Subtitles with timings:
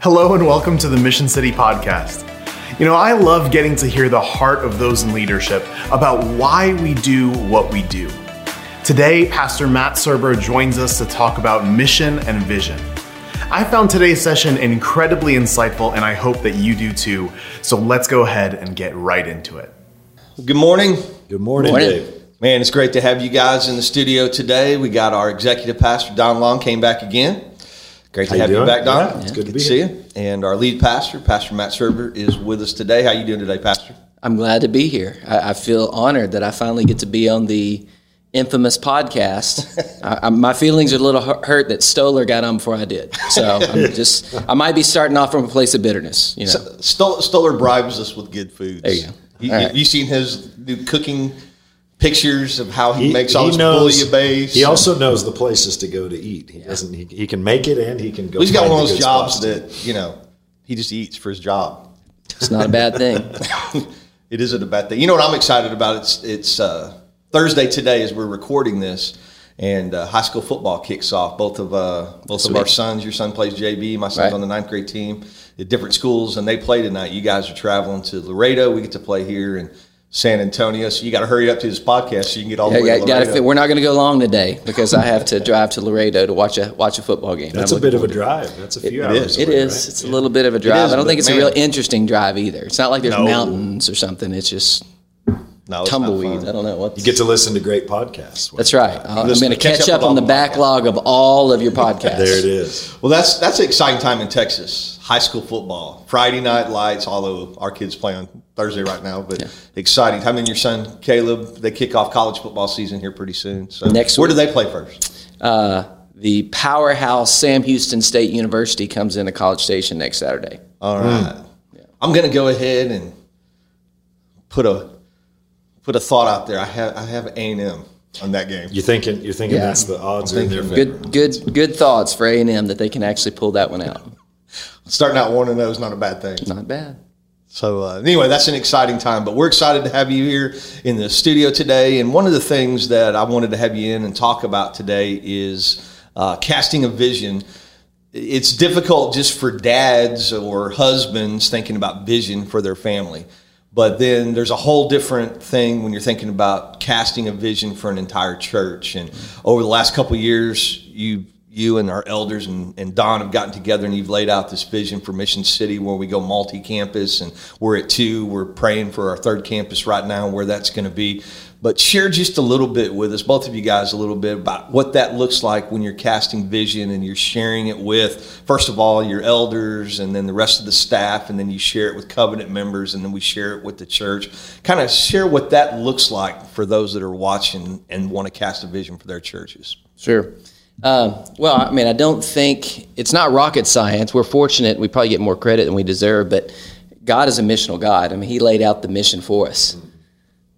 [0.00, 2.24] Hello and welcome to the Mission City Podcast.
[2.78, 6.72] You know, I love getting to hear the heart of those in leadership about why
[6.74, 8.08] we do what we do.
[8.84, 12.78] Today, Pastor Matt Serber joins us to talk about mission and vision.
[13.50, 17.32] I found today's session incredibly insightful, and I hope that you do too.
[17.62, 19.74] So let's go ahead and get right into it.
[20.44, 20.94] Good morning.
[21.28, 21.90] Good morning, Morning.
[21.90, 22.22] Dave.
[22.40, 24.76] Man, it's great to have you guys in the studio today.
[24.76, 27.47] We got our executive pastor, Don Long, came back again.
[28.12, 28.66] Great to How you have you doing?
[28.66, 29.10] back, Don.
[29.10, 29.88] Yeah, it's good to be see here.
[29.88, 30.04] you.
[30.16, 33.02] And our lead pastor, Pastor Matt Serber, is with us today.
[33.02, 33.94] How are you doing today, Pastor?
[34.22, 35.16] I'm glad to be here.
[35.26, 37.86] I, I feel honored that I finally get to be on the
[38.32, 40.00] infamous podcast.
[40.02, 43.14] I, I, my feelings are a little hurt that Stoller got on before I did.
[43.30, 46.34] So I'm just, I might be starting off from a place of bitterness.
[46.36, 48.82] You know, Stoller, Stoller bribes us with good foods.
[48.82, 49.12] There you go.
[49.40, 49.74] You, All right.
[49.74, 51.32] you seen his new cooking
[51.98, 54.04] pictures of how he, He, makes all he his knows.
[54.04, 54.54] bouillabaisse?
[54.54, 56.50] He also knows the places to go to eat.
[56.50, 56.92] He doesn't.
[56.94, 58.40] He, he can make it and he can go.
[58.40, 60.20] He's got find one of those jobs that you know
[60.64, 61.88] he just eats for his job.
[62.30, 63.86] it's not a bad thing.
[64.30, 65.00] It isn't a bad thing.
[65.00, 65.96] You know what I'm excited about?
[65.96, 67.00] It's it's uh,
[67.32, 69.16] Thursday today as we're recording this,
[69.58, 71.38] and uh, high school football kicks off.
[71.38, 73.02] Both of uh, both of our sons.
[73.02, 73.96] Your son plays JV.
[73.98, 74.32] My son's Right.
[74.34, 75.24] on the ninth grade team
[75.58, 77.12] at different schools, and they play tonight.
[77.12, 78.70] You guys are traveling to Laredo.
[78.70, 79.70] We get to play here in
[80.10, 80.88] San Antonio.
[80.88, 82.76] So you got to hurry up to this podcast so you can get all the
[82.78, 83.32] Yeah, way yeah, to Laredo.
[83.34, 86.24] fit- we're not going to go long today because I have to drive to Laredo
[86.26, 87.52] to watch a watch a football game.
[87.52, 88.56] That's I'm a bit of a drive.
[88.56, 89.18] That's a few it hours.
[89.32, 89.38] is.
[89.38, 89.72] It away, is.
[89.74, 89.88] right?
[89.88, 90.86] It's a little bit of a drive.
[90.86, 92.62] is, I don't think but it's a real interesting drive either.
[92.64, 93.24] It's not like there's No.
[93.24, 94.32] mountains or something.
[94.32, 94.82] It's just
[95.68, 96.48] no, it's tumbleweeds.
[96.48, 96.96] I don't know what.
[96.96, 98.56] You get to listen to great podcasts.
[98.56, 98.98] That's right.
[99.04, 100.96] I'm Listen going to to catch catch up up on the all the backlog of
[101.04, 102.16] all of your podcasts.
[102.16, 102.96] There it is.
[103.02, 104.98] Well, that's that's an exciting time in Texas.
[105.02, 107.06] High school football, Friday night lights.
[107.06, 109.44] Although our kids play on Thursday right now, but
[109.76, 110.38] exciting time.
[110.38, 113.70] And your son Caleb, they kick off college football season here pretty soon.
[113.70, 114.38] So Next where week.
[114.38, 115.36] do they play first?
[115.38, 120.60] Uh, the powerhouse Sam Houston State University comes into College Station next Saturday.
[120.80, 121.44] All right.
[122.00, 123.12] I'm going to go ahead and
[124.48, 124.97] put a
[125.88, 126.58] put a thought out there.
[126.58, 127.84] I have I have A and M
[128.22, 128.68] on that game.
[128.70, 129.22] You thinking?
[129.22, 129.68] You're thinking Yeah.
[129.68, 131.08] that's the odds are in their thinking favor.
[131.08, 133.80] Good, good, good thoughts for A and M that they can actually pull that one
[133.80, 134.02] out.
[134.84, 136.36] Starting out one and zero is not a bad thing.
[136.46, 136.98] Not bad.
[137.46, 139.24] So uh, anyway, that's an exciting time.
[139.24, 140.54] But we're excited to have you here
[140.84, 142.00] in the studio today.
[142.00, 144.74] And one of the things that I wanted to have you in and talk about
[144.74, 147.44] today is uh, casting a vision.
[148.12, 153.24] It's difficult just for dads or husbands thinking about vision for their family.
[153.72, 157.90] But then there's a whole different thing when you're thinking about casting a vision for
[157.90, 158.96] an entire church.
[158.96, 159.10] And
[159.44, 163.52] over the last couple years, you you and our elders and, and Don have gotten
[163.52, 167.32] together and you've laid out this vision for Mission City where we go multi-campus and
[167.58, 168.26] we're at two.
[168.26, 171.24] We're praying for our third campus right now and where that's going to be.
[171.60, 174.34] But share just a little bit with us, both of you guys, a little bit
[174.34, 178.68] about what that looks like when you're casting vision and you're sharing it with, first
[178.68, 181.88] of all, your elders and then the rest of the staff, and then you share
[181.88, 184.30] it with covenant members, and then we share it with the church.
[184.62, 188.32] Kind of share what that looks like for those that are watching and want to
[188.32, 189.78] cast a vision for their churches.
[189.96, 190.34] Sure.
[190.84, 194.14] Um, well, I mean, I don't think it's not rocket science.
[194.14, 196.30] We're fortunate; we probably get more credit than we deserve.
[196.30, 196.54] But
[197.04, 198.12] God is a missional God.
[198.12, 199.76] I mean, He laid out the mission for us.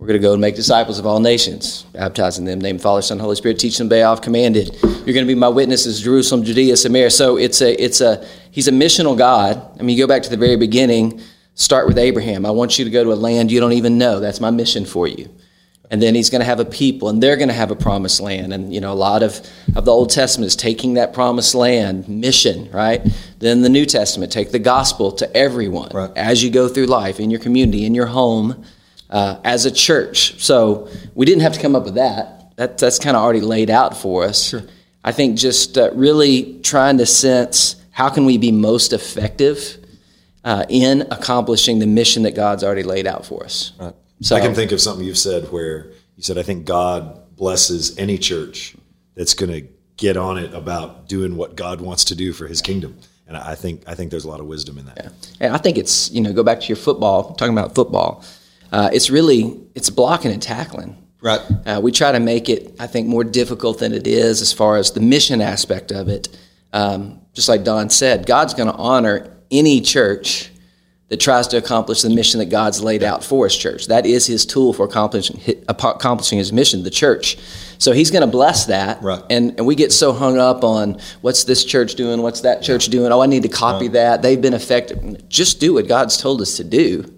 [0.01, 3.19] We're going to go and make disciples of all nations, baptizing them, name Father, Son,
[3.19, 4.75] Holy Spirit, teach them all I've commanded.
[4.83, 7.11] You're going to be my witnesses, Jerusalem, Judea, Samaria.
[7.11, 9.63] So it's a, it's a, He's a missional God.
[9.79, 11.21] I mean, you go back to the very beginning.
[11.55, 12.47] Start with Abraham.
[12.47, 14.21] I want you to go to a land you don't even know.
[14.21, 15.29] That's my mission for you
[15.91, 18.21] and then he's going to have a people and they're going to have a promised
[18.21, 19.41] land and you know a lot of,
[19.75, 23.07] of the old testament is taking that promised land mission right
[23.41, 26.11] then the new testament take the gospel to everyone Right.
[26.17, 28.65] as you go through life in your community in your home
[29.11, 32.99] uh, as a church so we didn't have to come up with that, that that's
[32.99, 34.55] kind of already laid out for us
[35.05, 39.77] i think just uh, really trying to sense how can we be most effective
[40.45, 43.95] uh, in accomplishing the mission that god's already laid out for us Right.
[44.23, 47.97] So- I can think of something you've said where you said, "I think God blesses
[47.97, 48.77] any church
[49.15, 49.67] that's going to
[49.97, 53.55] get on it about doing what God wants to do for His kingdom." And I
[53.55, 55.15] think I think there's a lot of wisdom in that.
[55.41, 58.23] And I think it's you know go back to your football talking about football.
[58.73, 60.97] Uh, it's really it's blocking and tackling.
[61.23, 61.41] Right.
[61.67, 64.77] Uh, we try to make it I think more difficult than it is as far
[64.77, 66.29] as the mission aspect of it.
[66.73, 70.51] Um, just like Don said, God's going to honor any church
[71.11, 73.89] that tries to accomplish the mission that God's laid out for His church.
[73.89, 77.37] That is His tool for accomplishing accomplishing His mission, the church.
[77.79, 79.03] So He's going to bless that.
[79.03, 79.23] Right.
[79.29, 82.87] And and we get so hung up on what's this church doing, what's that church
[82.87, 83.11] doing.
[83.13, 84.23] Oh, I need to copy that.
[84.23, 85.29] They've been effective.
[85.29, 87.13] Just do what God's told us to do,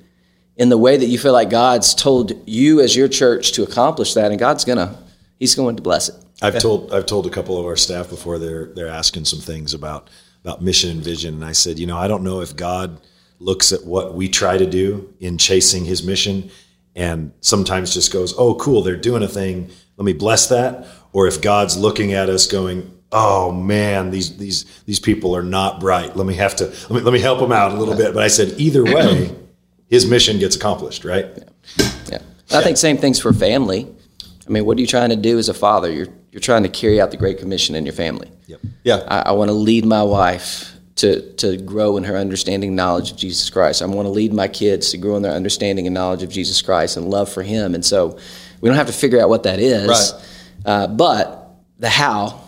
[0.57, 4.15] in the way that you feel like God's told you as your church to accomplish
[4.15, 4.99] that, and God's gonna
[5.39, 6.15] He's going to bless it.
[6.41, 9.75] I've told I've told a couple of our staff before they're they're asking some things
[9.75, 10.09] about
[10.45, 13.01] about mission and vision, and I said, you know, I don't know if God
[13.39, 16.51] looks at what we try to do in chasing His mission,
[16.95, 19.71] and sometimes just goes, "Oh, cool, they're doing a thing.
[19.97, 24.65] Let me bless that," or if God's looking at us, going, "Oh man, these these
[24.85, 26.17] these people are not bright.
[26.17, 28.23] Let me have to let me let me help them out a little bit." But
[28.23, 29.35] I said, either way,
[29.93, 31.27] His mission gets accomplished, right?
[32.11, 32.19] Yeah.
[32.51, 33.87] I think same things for family.
[34.47, 35.93] I mean, what are you trying to do as a father?
[35.93, 38.31] You're you're trying to carry out the Great Commission in your family.
[38.47, 38.61] Yep.
[38.85, 39.05] Yeah.
[39.07, 43.19] I, I want to lead my wife to to grow in her understanding knowledge of
[43.19, 43.83] Jesus Christ.
[43.83, 46.63] I want to lead my kids to grow in their understanding and knowledge of Jesus
[46.63, 47.75] Christ and love for Him.
[47.75, 48.19] And so,
[48.63, 50.13] we don't have to figure out what that is, Right.
[50.65, 52.41] uh, but the how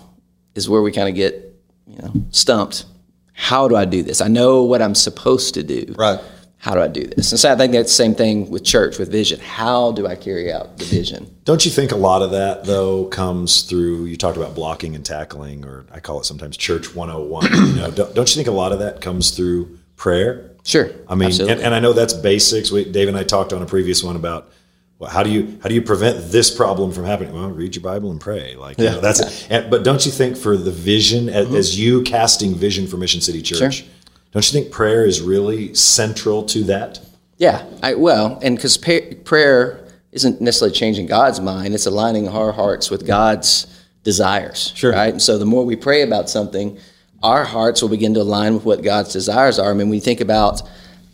[0.55, 1.55] is where we kind of get
[1.87, 2.87] you know stumped.
[3.35, 4.23] How do I do this?
[4.23, 5.95] I know what I'm supposed to do.
[5.99, 6.21] Right.
[6.65, 7.31] How do I do this?
[7.31, 9.39] And so I think that's the same thing with church, with vision.
[9.39, 11.31] How do I carry out the vision?
[11.45, 14.07] Don't you think a lot of that though comes through?
[14.07, 17.53] You talked about blocking and tackling, or I call it sometimes Church 101.
[17.53, 20.53] you know, don't, don't you think a lot of that comes through prayer?
[20.65, 20.91] Sure.
[21.07, 22.71] I mean, and, and I know that's basics.
[22.71, 24.51] We, Dave and I talked on a previous one about
[24.99, 27.35] well, how do you how do you prevent this problem from happening?
[27.35, 28.57] Well, read your Bible and pray.
[28.57, 29.51] Like, you know, that's.
[29.51, 33.21] And, but don't you think for the vision, as, as you casting vision for Mission
[33.21, 33.71] City Church, Mm-hmm.
[33.71, 33.94] Sure.
[34.35, 37.01] Don't you think prayer is really central to that?
[37.39, 42.91] Yeah, I, well, and because prayer isn't necessarily changing God's mind; it's aligning our hearts
[42.91, 43.67] with God's
[44.03, 44.73] desires.
[44.75, 44.93] Sure.
[44.93, 46.79] Right, and so the more we pray about something,
[47.23, 49.71] our hearts will begin to align with what God's desires are.
[49.71, 50.63] I mean, we think about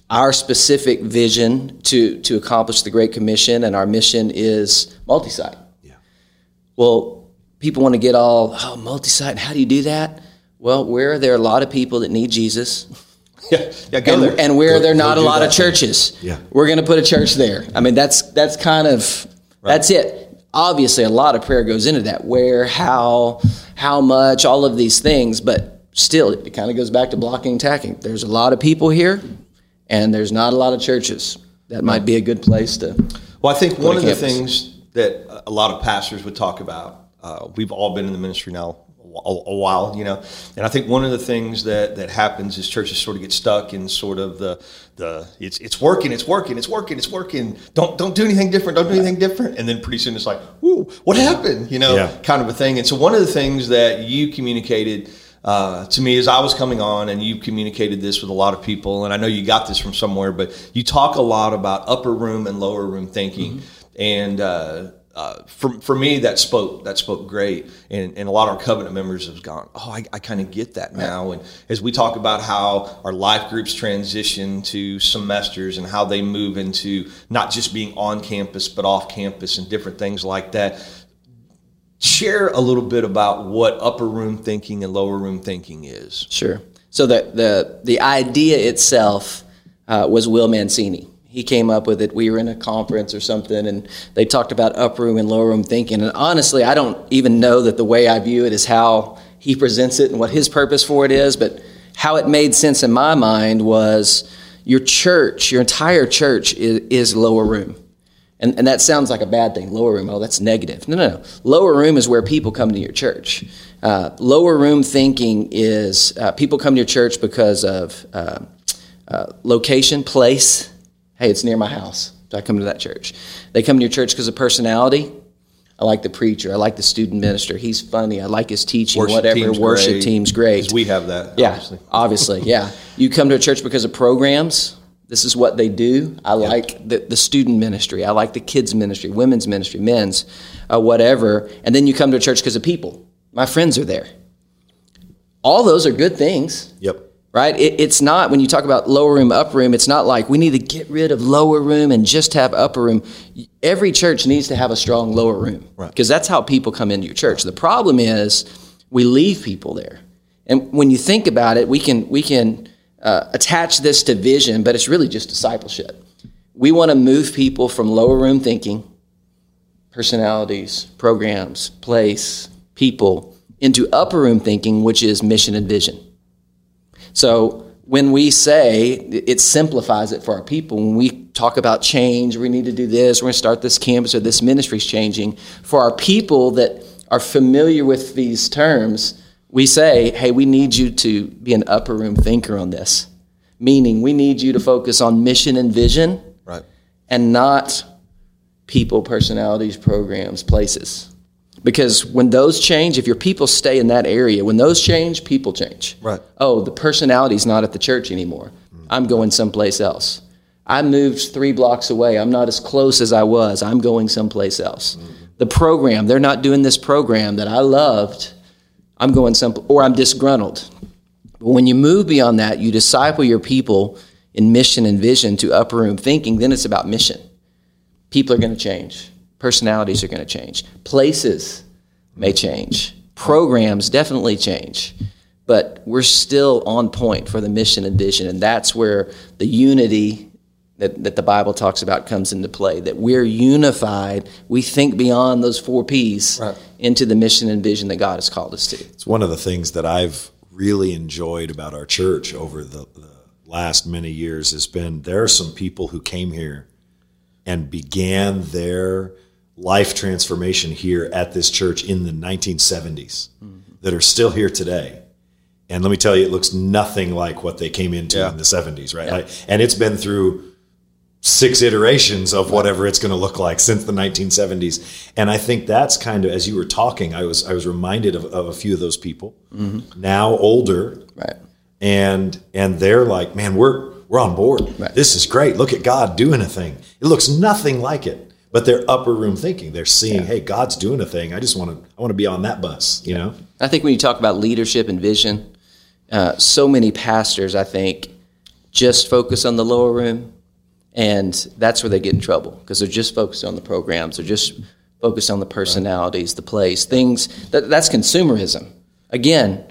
[0.08, 5.56] our specific vision to to accomplish the Great Commission, and our mission is multi-site.
[5.82, 5.94] Yeah.
[6.74, 9.38] Well, people want to get all oh multi-site.
[9.38, 10.22] How do you do that?
[10.58, 12.86] Well, where are there are a lot of people that need Jesus,
[13.50, 13.72] Yeah.
[13.90, 14.00] Yeah.
[14.00, 14.34] Go and, there.
[14.38, 15.72] and where there are not a lot of that thing.
[15.72, 16.38] churches, Yeah.
[16.50, 17.64] we're going to put a church there.
[17.74, 19.26] I mean, that's that's kind of
[19.62, 20.28] that's it.
[20.52, 22.24] Obviously, a lot of prayer goes into that.
[22.24, 23.40] Where, how,
[23.76, 27.52] how much, all of these things, but still, it kind of goes back to blocking
[27.52, 27.94] and tacking.
[28.00, 29.22] There's a lot of people here,
[29.86, 31.38] and there's not a lot of churches.
[31.68, 32.96] That might be a good place to.
[33.42, 37.06] Well, I think one of the things that a lot of pastors would talk about,
[37.22, 38.78] uh, we've all been in the ministry now
[39.14, 40.22] a, a while, you know,
[40.56, 43.32] and I think one of the things that that happens is churches sort of get
[43.32, 44.62] stuck in sort of the
[44.96, 47.56] the it's it's working, it's working, it's working, it's working.
[47.74, 50.40] Don't don't do anything different, don't do anything different, and then pretty soon it's like,
[50.62, 51.70] ooh, what happened?
[51.70, 52.16] You know, Yeah.
[52.22, 52.78] kind of a thing.
[52.78, 55.10] And so one of the things that you communicated
[55.42, 58.52] uh, to me as I was coming on, and you communicated this with a lot
[58.52, 61.54] of people, and I know you got this from somewhere, but you talk a lot
[61.54, 63.62] about upper room and lower room thinking,
[63.98, 68.48] and uh, uh, for, for me that spoke that spoke great, and, and a lot
[68.48, 71.42] of our covenant members have gone, oh, I, I kind of get that now, and
[71.68, 76.56] as we talk about how our life groups transition to semesters and how they move
[76.56, 80.82] into not just being on campus but off campus and different things like that
[81.98, 86.26] share a little bit about what upper room thinking and lower room thinking is.
[86.30, 86.62] Sure.
[86.88, 89.44] So the the the idea itself
[89.86, 91.09] uh, was Will Mancini.
[91.30, 92.12] He came up with it.
[92.12, 95.46] We were in a conference or something, and they talked about upper room and lower
[95.46, 96.02] room thinking.
[96.02, 99.54] And honestly, I don't even know that the way I view it is how he
[99.54, 101.36] presents it and what his purpose for it is.
[101.36, 101.62] But
[101.94, 104.28] how it made sense in my mind was
[104.64, 107.76] your church, your entire church, is, is lower room.
[108.40, 109.70] And, and that sounds like a bad thing.
[109.70, 110.88] Lower room, oh, that's negative.
[110.88, 111.22] No, no, no.
[111.44, 113.44] Lower room is where people come to your church.
[113.84, 118.40] Uh, lower room thinking is uh, people come to your church because of uh,
[119.06, 120.70] uh, location, place.
[121.20, 122.12] Hey, it's near my house.
[122.30, 123.12] So I come to that church.
[123.52, 125.12] They come to your church because of personality.
[125.78, 126.52] I like the preacher.
[126.52, 127.56] I like the student minister.
[127.56, 128.20] He's funny.
[128.20, 129.00] I like his teaching.
[129.00, 129.34] Worship whatever.
[129.34, 130.72] team's worship great, team's great.
[130.72, 131.78] we have that, Yeah, obviously.
[131.90, 132.70] obviously, yeah.
[132.96, 134.76] You come to a church because of programs.
[135.08, 136.16] This is what they do.
[136.24, 138.04] I like the, the student ministry.
[138.04, 140.24] I like the kids ministry, women's ministry, men's,
[140.72, 141.50] uh, whatever.
[141.64, 143.06] And then you come to a church because of people.
[143.32, 144.06] My friends are there.
[145.42, 147.09] All those are good things, Yep.
[147.32, 147.58] Right?
[147.58, 149.74] It, it's not when you talk about lower room, upper room.
[149.74, 152.82] It's not like we need to get rid of lower room and just have upper
[152.82, 153.02] room.
[153.62, 157.06] Every church needs to have a strong lower room because that's how people come into
[157.06, 157.42] your church.
[157.42, 158.44] The problem is
[158.90, 160.00] we leave people there,
[160.46, 162.68] and when you think about it, we can we can
[163.02, 166.04] uh, attach this to vision, but it's really just discipleship.
[166.54, 168.86] We want to move people from lower room thinking,
[169.92, 176.09] personalities, programs, place, people, into upper room thinking, which is mission and vision.
[177.12, 182.36] So when we say it simplifies it for our people, when we talk about change,
[182.36, 184.86] we need to do this, we're going to start this campus or this ministry is
[184.86, 185.36] changing.
[185.62, 190.90] For our people that are familiar with these terms, we say, hey, we need you
[190.90, 193.08] to be an upper room thinker on this.
[193.58, 196.62] Meaning, we need you to focus on mission and vision Right.
[197.08, 197.84] and not
[198.66, 201.09] people, personalities, programs, places.
[201.62, 205.52] Because when those change, if your people stay in that area, when those change, people
[205.52, 205.96] change.
[206.00, 206.20] Right.
[206.38, 208.50] Oh, the personality's not at the church anymore.
[208.74, 208.86] Mm.
[208.88, 210.22] I'm going someplace else.
[210.66, 212.18] I moved three blocks away.
[212.18, 213.62] I'm not as close as I was.
[213.62, 214.96] I'm going someplace else.
[214.96, 215.14] Mm.
[215.38, 218.32] The program, they're not doing this program that I loved.
[218.96, 220.68] I'm going some, or I'm disgruntled.
[221.38, 223.98] But when you move beyond that, you disciple your people
[224.34, 227.20] in mission and vision to upper room thinking, then it's about mission.
[228.10, 229.09] People are going to change.
[229.40, 230.64] Personalities are going to change.
[230.84, 231.64] Places
[232.14, 232.94] may change.
[233.16, 234.94] Programs definitely change.
[235.46, 238.28] But we're still on point for the mission and vision.
[238.28, 240.30] And that's where the unity
[240.78, 242.80] that, that the Bible talks about comes into play.
[242.80, 244.28] That we're unified.
[244.48, 246.56] We think beyond those four P's Right.
[246.78, 248.76] into the mission and vision that God has called us to.
[248.76, 253.10] It's one of the things that I've really enjoyed about our church over the, the
[253.46, 256.68] last many years has been there are some people who came here
[257.46, 259.12] and began their
[259.60, 263.28] life transformation here at this church in the 1970s
[263.82, 265.02] that are still here today.
[265.68, 268.30] And let me tell you, it looks nothing like what they came into Yeah.
[268.30, 269.10] in the 70s, right?
[269.10, 270.44] Like, and it's been through
[271.20, 275.12] six iterations of whatever it's going to look like since the 1970s.
[275.16, 278.14] And I think that's kind of as you were talking, I was I was reminded
[278.16, 280.00] of, of a few of those people mm-hmm.
[280.00, 281.36] now older, Right.
[281.80, 284.62] and and they're like, man, we're we're on board.
[284.80, 284.92] Right.
[284.94, 285.56] This is great.
[285.56, 286.76] Look at God doing a thing.
[287.00, 289.72] It looks nothing like it, but they're upper room thinking.
[289.72, 291.32] They're seeing, hey, God's doing a thing.
[291.32, 293.06] I just want to I want to be on that bus.
[293.06, 293.34] You know.
[293.60, 295.56] I think when you talk about leadership and vision,
[296.10, 298.08] uh, so many pastors, I think,
[298.72, 300.32] just focus on the lower room,
[300.94, 304.26] and that's where they get in trouble because they're just focused on the programs, they're
[304.26, 304.60] just
[305.00, 307.50] focused on the personalities, the place, things.
[307.50, 308.70] That, that's consumerism.
[309.10, 309.64] Again,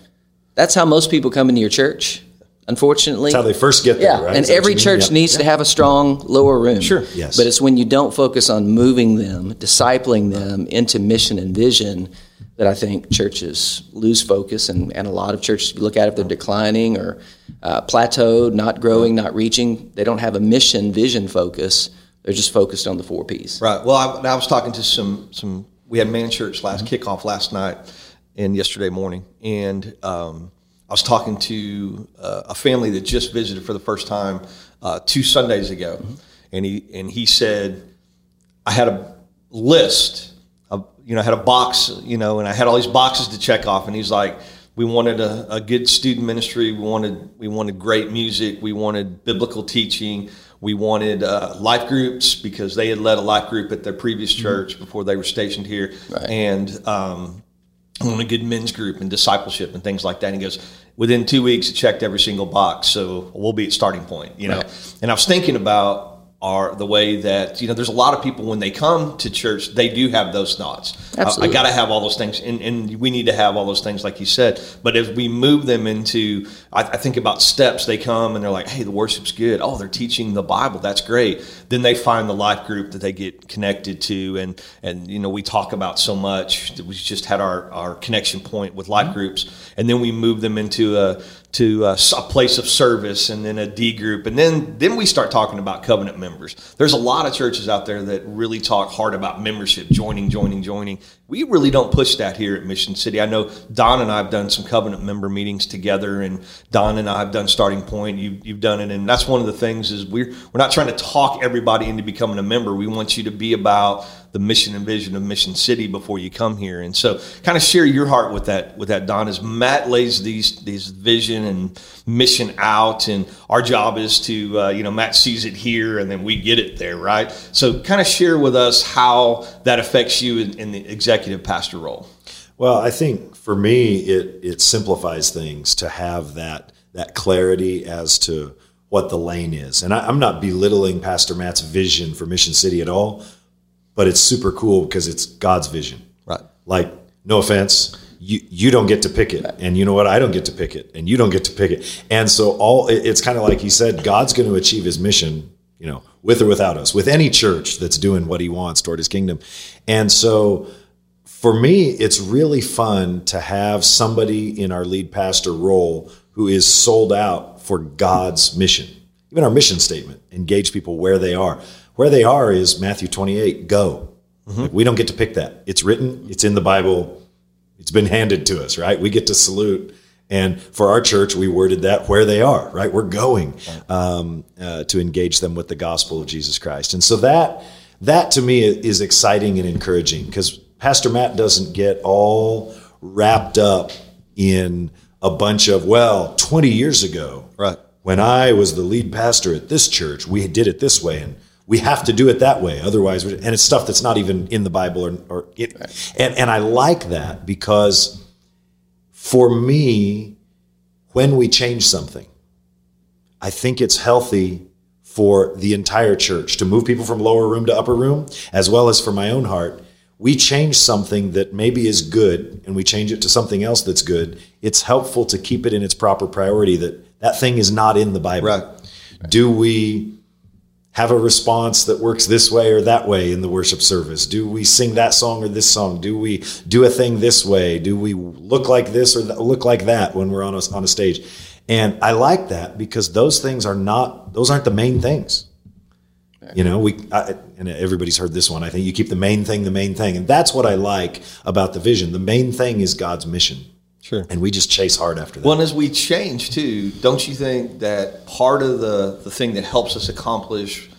[0.55, 2.24] that's how most people come into your church.
[2.69, 4.35] Unfortunately, That's how they first get there, yeah, right?
[4.35, 5.11] and Is every church Yep.
[5.11, 6.81] needs to have a strong lower room.
[6.81, 7.03] Sure.
[7.15, 7.35] Yes.
[7.35, 12.09] But it's when you don't focus on moving them, discipling them into mission and vision,
[12.57, 16.09] that I think churches lose focus, and, and a lot of churches you look at
[16.09, 17.17] if they're declining or
[17.63, 19.91] uh, plateaued, not growing, not reaching.
[19.95, 21.89] They don't have a mission vision focus.
[22.21, 23.59] They're just focused on the four P's.
[23.61, 23.83] Right.
[23.83, 25.65] Well, I, I was talking to some some.
[25.88, 27.77] We had man church last kickoff last night
[28.35, 30.51] and yesterday morning, and um,
[30.89, 34.41] I was talking to uh, a family that just visited for the first time
[34.81, 36.03] uh, two Sundays ago,
[36.51, 37.84] and he and he said,
[38.65, 39.15] I had a
[39.51, 40.34] list
[40.72, 43.27] of you know I had a box you know, and I had all these boxes
[43.29, 44.38] to check off, and he's like.
[44.75, 46.72] We wanted a, a good student ministry.
[46.72, 48.62] We wanted we wanted great music.
[48.62, 50.29] We wanted biblical teaching.
[50.62, 54.34] We wanted uh, life groups because they had led a life group at their previous
[54.34, 56.29] church before they were stationed here, Right.
[56.29, 57.43] and um,
[58.01, 60.27] on a good men's group and discipleship and things like that.
[60.27, 60.60] And he goes,
[60.96, 62.88] within two weeks, it checked every single box.
[62.88, 64.62] So we'll be at starting point, you know.
[65.01, 68.24] And I was thinking about our the way that you know, there's a lot of
[68.24, 71.17] people when they come to church, they do have those thoughts.
[71.17, 73.58] Uh, I- I, got to have all those things, and, and we need to have
[73.58, 74.62] all those things, like you said.
[74.81, 77.86] But as we move them into, I, I think about steps.
[77.86, 79.60] They come and they're like, "Hey, the worship's good.
[79.62, 80.79] Oh, they're teaching the Bible.
[80.79, 85.10] That's great." Then they find the life group that they get connected to, and and
[85.10, 86.79] you know, we talk about so much.
[86.79, 89.13] We just had our our connection point with life mm-hmm.
[89.13, 93.44] groups, and then we move them into a to uh, a place of service, and
[93.44, 96.75] then a D group, and then then we start talking about covenant members.
[96.77, 100.62] There's a lot of churches out there that really talk hard about membership, joining, joining,
[100.62, 101.00] joining.
[101.27, 103.20] We really don't push that here at Mission City.
[103.20, 107.10] I know Don and I have done some covenant member meetings together, and Don and
[107.10, 108.20] I have done Starting Point.
[108.20, 110.88] You, you've done it, and that's one of the things is we're we're not trying
[110.88, 112.75] to talk everybody into becoming a member.
[112.75, 116.29] We want you to be about the mission and vision of Mission City before you
[116.29, 116.81] come here.
[116.81, 120.21] And so, kind of share your heart with that with that Don as Matt lays
[120.21, 125.15] these these vision and mission out, and our job is to uh, you know Matt
[125.15, 127.31] sees it here, and then we get it there, right?
[127.51, 131.77] So, kind of share with us how that affects you in, in the executive pastor
[131.77, 132.07] role.
[132.57, 138.19] Well, I think for me, it it simplifies things to have that that clarity as
[138.19, 138.55] to
[138.89, 139.83] what the lane is.
[139.83, 143.24] And I, I'm not belittling Pastor Matt's vision for Mission City at all,
[144.00, 146.01] but it's super cool because it's God's vision.
[146.25, 146.39] Right.
[146.65, 146.89] Like,
[147.25, 150.08] no offense, you you don't get to pick it, and you know what?
[150.08, 152.03] I don't get to pick it, and you don't get to pick it.
[152.10, 154.98] And so all it- it's kind of like he said, God's going to achieve His
[155.00, 158.82] mission, you know, with or without us, with any church that's doing what He wants
[158.82, 159.38] toward His kingdom.
[159.86, 160.68] And so
[161.25, 166.65] for me, it's really fun to have somebody in our lead pastor role who is
[166.65, 168.88] sold out for God's mission.
[169.29, 171.60] Even our mission statement, engage people where they are.
[172.00, 174.13] Where they are is Matthew 28, go.
[174.46, 175.63] Like, we don't get to pick that.
[175.65, 177.22] It's written, it's in the Bible,
[177.77, 178.98] it's been handed to us, right?
[178.98, 179.94] We get to salute.
[180.29, 182.89] And for our church, we worded that where they are, right?
[182.89, 183.53] We're going
[183.89, 186.94] um, uh, to engage them with the gospel of Jesus Christ.
[186.94, 187.63] And so that
[188.00, 193.91] that to me is exciting and encouraging because Pastor Matt doesn't get all wrapped up
[194.38, 194.89] in
[195.22, 197.77] a bunch of, well, 20 years ago, Right.
[198.03, 201.36] when I was the lead pastor at this church, we did it this way and
[201.69, 202.81] we have to do it that way.
[202.81, 205.75] Otherwise, and it's stuff that's not even in the Bible or, or it,
[206.17, 208.25] and, and I like that because
[209.11, 210.35] for me,
[211.11, 212.25] when we change something,
[213.39, 214.65] I think it's healthy
[215.03, 218.89] for the entire church to move people from lower room to upper room, as well
[218.89, 219.83] as for my own heart.
[220.17, 224.01] We change something that maybe is good and we change it to something else that's
[224.01, 224.41] good.
[224.63, 228.13] It's helpful to keep it in its proper priority that that thing is not in
[228.13, 228.47] the Bible.
[228.47, 228.63] Right.
[229.29, 230.18] Do we
[230.93, 234.25] have a response that works this way or that way in the worship service?
[234.25, 236.01] Do we sing that song or this song?
[236.01, 237.79] Do we do a thing this way?
[237.79, 240.88] Do we look like this or look like that when we're on a, on a
[240.88, 241.25] stage?
[241.67, 245.46] And I like that because those things are not, those aren't the main things.
[246.55, 248.63] You know, we, I, and everybody's heard this one.
[248.63, 250.17] I think you keep the main thing the main thing.
[250.17, 252.12] And that's what I like about the vision.
[252.12, 253.65] The main thing is God's mission.
[254.01, 254.25] Sure.
[254.29, 255.46] And we just chase hard after that.
[255.46, 259.53] Well, and as we change too, don't you think that part of the, the thing
[259.56, 260.89] that helps us accomplish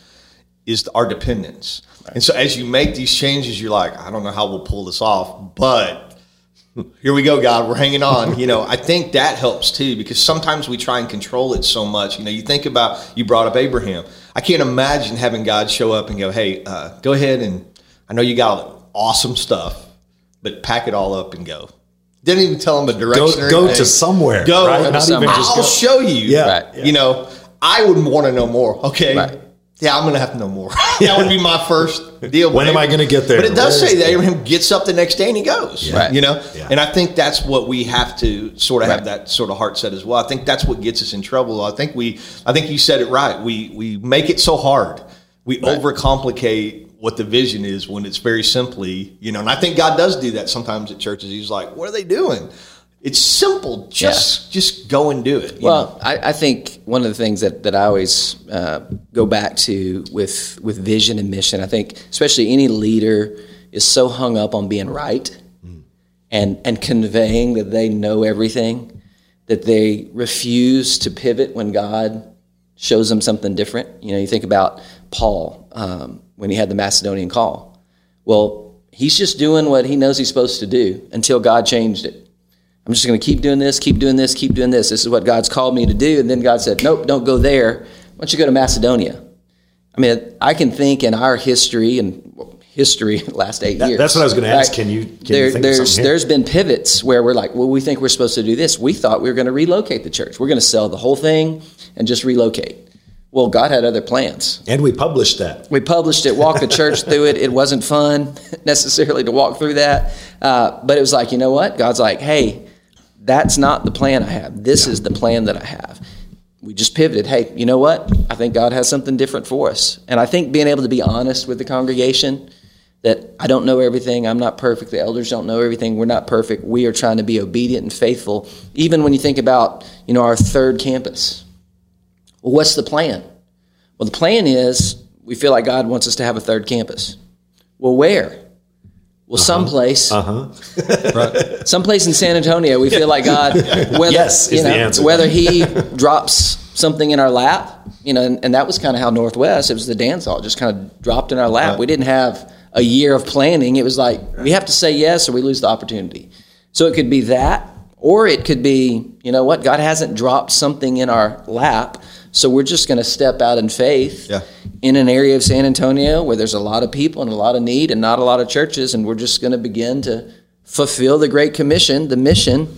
[0.67, 1.83] is our dependence?
[2.13, 4.85] And so as you make these changes, you're like, I don't know how we'll pull
[4.85, 6.19] this off, but
[7.01, 8.39] here we go, God, we're hanging on.
[8.39, 11.85] You know, I think that helps too because sometimes we try and control it so
[11.85, 12.19] much.
[12.19, 14.05] You know, you think about, you brought up Abraham.
[14.37, 17.65] I can't imagine having God show up and go, hey, uh, go ahead and
[18.09, 19.87] I know you got awesome stuff,
[20.43, 21.71] but pack it all up and go.
[22.23, 23.27] Didn't even tell him a direction.
[23.39, 24.67] Go- or go to somewhere, Go.
[24.67, 24.83] right?
[24.93, 25.63] Not even just I'll go.
[25.63, 26.27] show you.
[26.27, 26.61] Yeah.
[26.71, 26.85] Right.
[26.85, 27.29] You know,
[27.63, 28.77] I would want to know more.
[28.87, 29.17] Okay.
[29.17, 29.39] Right.
[29.83, 30.69] Yeah, I'm going to have to know more.
[31.01, 32.53] that would be my first deal.
[32.53, 33.39] When am I gonna get there?
[33.41, 34.13] But it does Where say that it?
[34.13, 35.91] Abraham gets up the next day and he goes.
[35.91, 36.13] Right.
[36.13, 36.69] You know, Yeah.
[36.71, 39.79] and I think that's what we have to sort of have that sort of heart
[39.79, 40.23] set as well.
[40.23, 41.63] I think that's what gets us in trouble.
[41.65, 43.41] I think we, I think you said it right.
[43.41, 45.01] We we make it so hard.
[45.47, 49.41] We overcomplicate what the vision is when it's very simply, you know.
[49.41, 51.31] And I think God does do that sometimes at churches.
[51.31, 52.49] He's like, "What are they doing?"
[53.03, 53.89] It's simple.
[53.89, 55.61] Just just go and do it.
[55.63, 58.81] Well, I, I think one of the things that, that I always uh,
[59.15, 63.39] go back to with with vision and mission, I think especially any leader
[63.73, 65.35] is so hung up on being right
[66.31, 69.01] and and conveying that they know everything
[69.47, 72.35] that they refuse to pivot when God
[72.77, 74.03] shows them something different.
[74.03, 77.79] You know, you think about Paul um, when he had the Macedonian call.
[78.25, 82.29] Well, he's just doing what he knows he's supposed to do until God changed it.
[82.87, 84.89] I'm just going to keep doing this, keep doing this, keep doing this.
[84.89, 86.19] This is what God's called me to do.
[86.19, 87.81] And then God said, Nope, don't go there.
[87.81, 89.23] Why don't you go to Macedonia?
[89.95, 93.99] I mean, I can think in our history and history last eight years.
[93.99, 94.73] that's what I was gonna ask.
[94.73, 97.83] Can you- can you there, of there's there's been pivots where we're like, well, we
[97.83, 98.79] think we're supposed to do this.
[98.79, 100.41] We thought we were going to relocate the church.
[100.41, 101.61] We're going to sell the whole thing
[101.97, 102.89] and just relocate.
[103.33, 104.63] Well, God had other plans.
[104.67, 105.71] And we published that.
[105.71, 107.37] We published it, walked the church through it.
[107.37, 110.13] It wasn't fun necessarily to walk through that,
[110.43, 111.79] uh, but it was like, you know what?
[111.79, 112.67] God's like, hey,
[113.21, 114.65] that's not the plan I have.
[114.65, 116.01] This is the plan that I have.
[116.63, 117.27] We just pivoted.
[117.27, 118.11] Hey, you know what?
[118.29, 120.01] I think God has something different for us.
[120.09, 122.51] And I think being able to be honest with the congregation
[123.03, 124.27] that I don't know everything.
[124.27, 124.91] I'm not perfect.
[124.91, 125.97] The elders don't know everything.
[125.97, 126.65] We're not perfect.
[126.65, 128.47] We are trying to be obedient and faithful.
[128.75, 131.45] Even when you think about, you know, our third campus.
[132.43, 133.23] Well, what's the plan?
[133.99, 137.17] Well, the plan is we feel like God wants us to have a third campus.
[137.79, 138.47] Well, where?
[139.27, 140.53] Well, someplace, Uh-huh.
[141.65, 142.81] someplace in San Antonio.
[142.81, 143.55] We feel like God,
[143.99, 145.03] whether Yes, you is the know, answer.
[145.05, 146.35] whether He drops
[146.75, 149.71] something in our lap, you know, and, and that was kind of how Northwest.
[149.71, 151.79] It was the dance hall, just kind of dropped in our lap.
[151.79, 153.77] We didn't have a year of planning.
[153.77, 156.31] It was like we have to say yes, or we lose the opportunity.
[156.73, 160.51] So it could be that, or it could be, you know what, God hasn't dropped
[160.53, 164.41] something in our lap, so we're just going to step out in faith Yeah.
[164.83, 167.57] in an area of San Antonio where there's a lot of people and a lot
[167.57, 170.33] of need and not a lot of churches, and we're just going to begin to
[170.65, 172.69] fulfill the Great Commission, the mission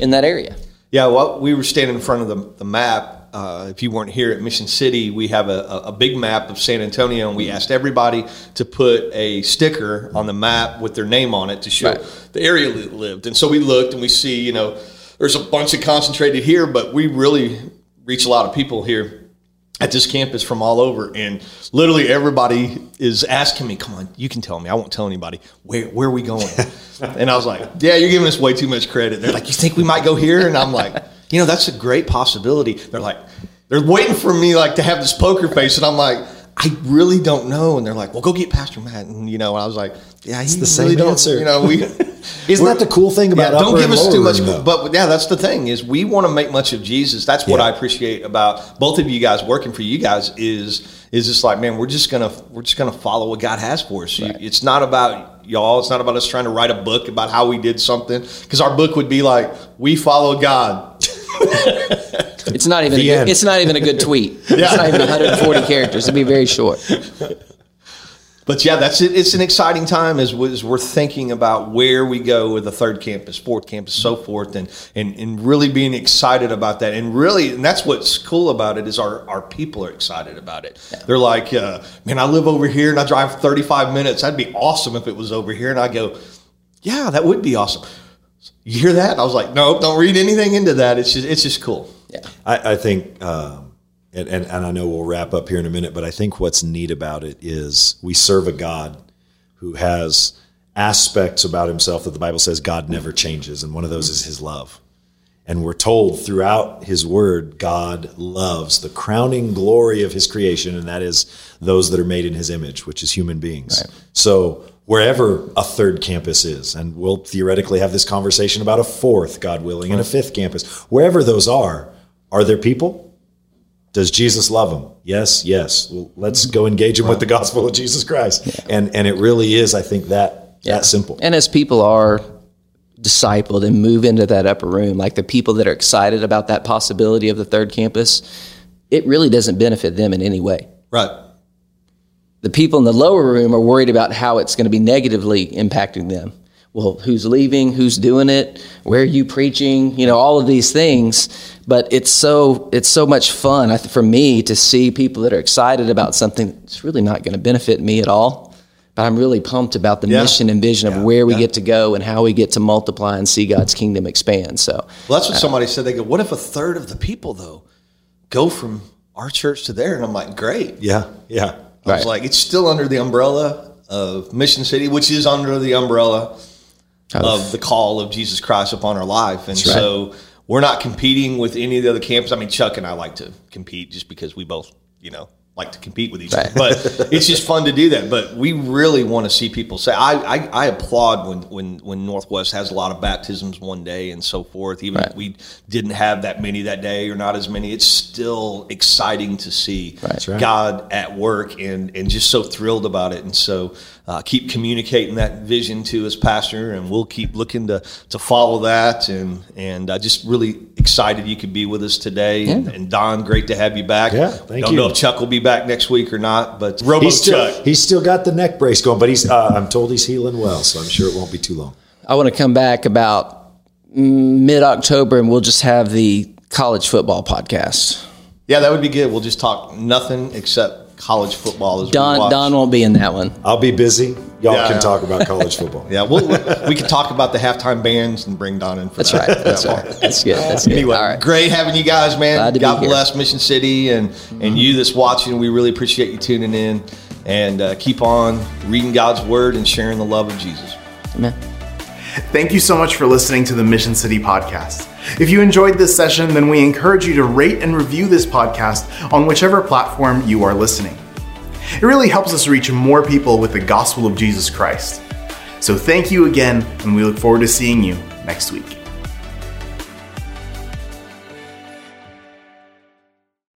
[0.00, 0.56] in that area.
[0.90, 3.14] Yeah, well, we were standing in front of the, the map.
[3.32, 6.58] Uh, if you weren't here at Mission City, we have a, a- big map of
[6.58, 11.04] San Antonio, and we asked everybody to put a sticker on the map with their
[11.04, 12.28] name on it to show Right.
[12.32, 13.26] the area they lived.
[13.26, 14.78] And so we looked and we see, you know,
[15.18, 17.60] there's a bunch of concentrated here, but we really
[18.08, 19.28] reach a lot of people here
[19.80, 24.28] at this campus from all over, and literally everybody is asking me, "Come on, you
[24.28, 24.68] can tell me.
[24.70, 25.40] I won't tell anybody.
[25.62, 26.48] Where where are we going?"
[27.02, 29.52] and I was like, "Yeah, you're giving us way too much credit." They're like, "You
[29.52, 30.94] think we might go here?" And I'm like,
[31.30, 33.18] "You know, that's a great possibility." They're like,
[33.68, 36.18] they're waiting for me like to have this poker face, and I'm like.
[36.60, 39.54] I really don't know, and they're like, "Well, go get Pastor Matt." And you know,
[39.54, 39.94] I was like,
[40.24, 41.38] "Yeah, he's the same answer.
[41.38, 41.84] You know, we
[42.48, 45.06] Isn't that the cool thing about yeah, don't give us too much room, but yeah
[45.06, 47.66] that's the thing is we want to make much of jesus that's what Yeah.
[47.66, 51.58] i appreciate about both of you guys working for you guys is is just like
[51.60, 54.62] man we're just gonna we're just gonna follow what god has for us You- it's
[54.62, 57.58] not about y'all it's not about us trying to write a book about how we
[57.58, 60.96] did something because our book would be like we follow god
[62.50, 62.98] It's not even.
[62.98, 64.32] A good, it's not even a good tweet.
[64.48, 66.04] It's not even 140 characters.
[66.04, 66.78] It'd be very short.
[68.48, 69.14] But yeah, that's it.
[69.14, 73.02] It's an exciting time as, as we're thinking about where we go with the third
[73.02, 76.94] campus, fourth campus, so forth, and and and really being excited about that.
[76.94, 80.64] And really, and that's what's cool about it is our our people are excited about
[80.64, 80.78] it.
[81.06, 84.22] They're like, uh, man, I live over here and I drive 35 minutes.
[84.22, 85.70] That'd be awesome if it was over here.
[85.70, 86.18] And I go,
[86.80, 87.86] yeah, that would be awesome.
[88.64, 89.18] You hear that?
[89.18, 90.98] I was like, no, don't read anything into that.
[90.98, 91.92] It's just it's just cool.
[92.08, 92.20] Yeah.
[92.46, 93.67] I, I think, um,
[94.12, 96.40] and, and, and I know we'll wrap up here in a minute, but I think
[96.40, 98.96] what's neat about it is we serve a God
[99.56, 100.38] who has
[100.74, 103.62] aspects about himself that the Bible says God never changes.
[103.62, 104.80] And one of those is his love.
[105.44, 110.86] And we're told throughout his word, God loves the crowning glory of his creation, and
[110.86, 111.26] that is
[111.58, 113.82] those that are made in his image, which is human beings.
[114.12, 119.40] So wherever a third campus is, and we'll theoretically have this conversation about a fourth,
[119.40, 121.88] God willing, and a fifth campus, wherever those are,
[122.30, 123.07] are there people?
[123.92, 124.92] Does Jesus love them?
[125.02, 125.90] Yes, yes.
[125.90, 128.60] Well, let's go engage them with the gospel of Jesus Christ.
[128.68, 131.18] And and it really is, I think, that that simple.
[131.22, 132.20] And as people are
[133.00, 136.64] discipled and move into that upper room, like the people that are excited about that
[136.64, 138.22] possibility of the third campus,
[138.90, 140.68] it really doesn't benefit them in any way.
[140.90, 141.10] Right.
[142.40, 145.46] The people in the lower room are worried about how it's going to be negatively
[145.46, 146.32] impacting them.
[146.78, 147.72] Well, who's leaving?
[147.72, 148.64] Who's doing it?
[148.84, 149.98] Where are you preaching?
[149.98, 151.28] You know, all of these things.
[151.66, 155.90] But it's so it's so much fun for me to see people that are excited
[155.90, 158.54] about something that's really not going to benefit me at all.
[158.94, 160.22] But I'm really pumped about the Yeah.
[160.22, 163.18] mission and vision of where we get to go and how we get to multiply
[163.18, 164.60] and see God's kingdom expand.
[164.60, 165.84] So Well, that's what uh, somebody said.
[165.84, 167.62] They go, "What if a third of the people though
[168.30, 168.82] go from
[169.16, 171.56] our church to there?" And I'm like, "Great." Yeah, yeah.
[171.84, 175.74] I was like, it's still under the umbrella of Mission City, which is under the
[175.74, 176.36] umbrella
[177.14, 179.48] of the call of Jesus Christ upon our life.
[179.48, 179.58] And right.
[179.58, 180.14] so
[180.46, 182.32] we're not competing with any of the other camps.
[182.32, 185.72] I mean, Chuck and I like to compete just because we both, you know, like
[185.72, 186.52] to compete with each other.
[186.54, 186.76] But
[187.12, 188.08] it's just fun to do that.
[188.08, 192.06] But we really want to see people say, I, I, I applaud when, when, when
[192.06, 194.84] Northwest has a lot of baptisms one day and so forth.
[194.84, 195.34] Even if we
[195.68, 199.98] didn't have that many that day or not as many, it's still exciting to see
[200.02, 200.40] right.
[200.40, 203.24] God at work and, and just so thrilled about it.
[203.24, 203.74] And so
[204.06, 208.60] uh, keep communicating that vision to us, Pastor, and we'll keep looking to, to follow
[208.60, 209.08] that.
[209.10, 212.48] And and uh, just really excited you could be with us today.
[212.48, 214.12] And, and Don, great to have you back.
[214.12, 214.78] Yeah, thank Don't you.
[214.78, 217.64] know if Chuck will be back next week or not, but Robo He's still Chuck.
[217.64, 220.62] he's still got the neck brace going, but he's uh, I'm told he's healing well,
[220.62, 221.74] so I'm sure it won't be too long.
[222.06, 223.52] I want to come back about
[223.90, 228.04] mid October and we'll just have the college football podcast.
[228.46, 229.10] Yeah, that would be good.
[229.10, 231.82] We'll just talk nothing except college football.
[231.82, 232.30] As we Don watch.
[232.30, 233.32] Don won't be in that one.
[233.44, 234.16] I'll be busy.
[234.40, 234.68] Y'all Yeah.
[234.68, 235.86] can talk about college football.
[235.90, 236.26] Yeah, we'll,
[236.68, 239.28] we can talk about the halftime bands and bring Don in for That's that.
[239.28, 239.44] right.
[239.44, 239.84] That's right.
[240.00, 240.36] That's good.
[240.36, 240.74] That's good.
[240.76, 241.20] Anyway, All right.
[241.20, 242.36] great having you guys, man.
[242.38, 242.88] Glad to be God here.
[242.88, 245.38] bless Mission City and and you that's watching.
[245.38, 246.82] We really appreciate you tuning in
[247.26, 250.74] and uh, keep on reading God's word and sharing the love of Jesus.
[251.16, 251.34] Amen.
[252.32, 254.86] Thank you so much for listening to the Mission City podcast.
[255.20, 259.12] If you enjoyed this session, then we encourage you to rate and review this podcast
[259.12, 260.96] on whichever platform you are listening.
[261.76, 265.02] It really helps us reach more people with the gospel of Jesus Christ.
[265.60, 268.77] So thank you again, and we look forward to seeing you next week.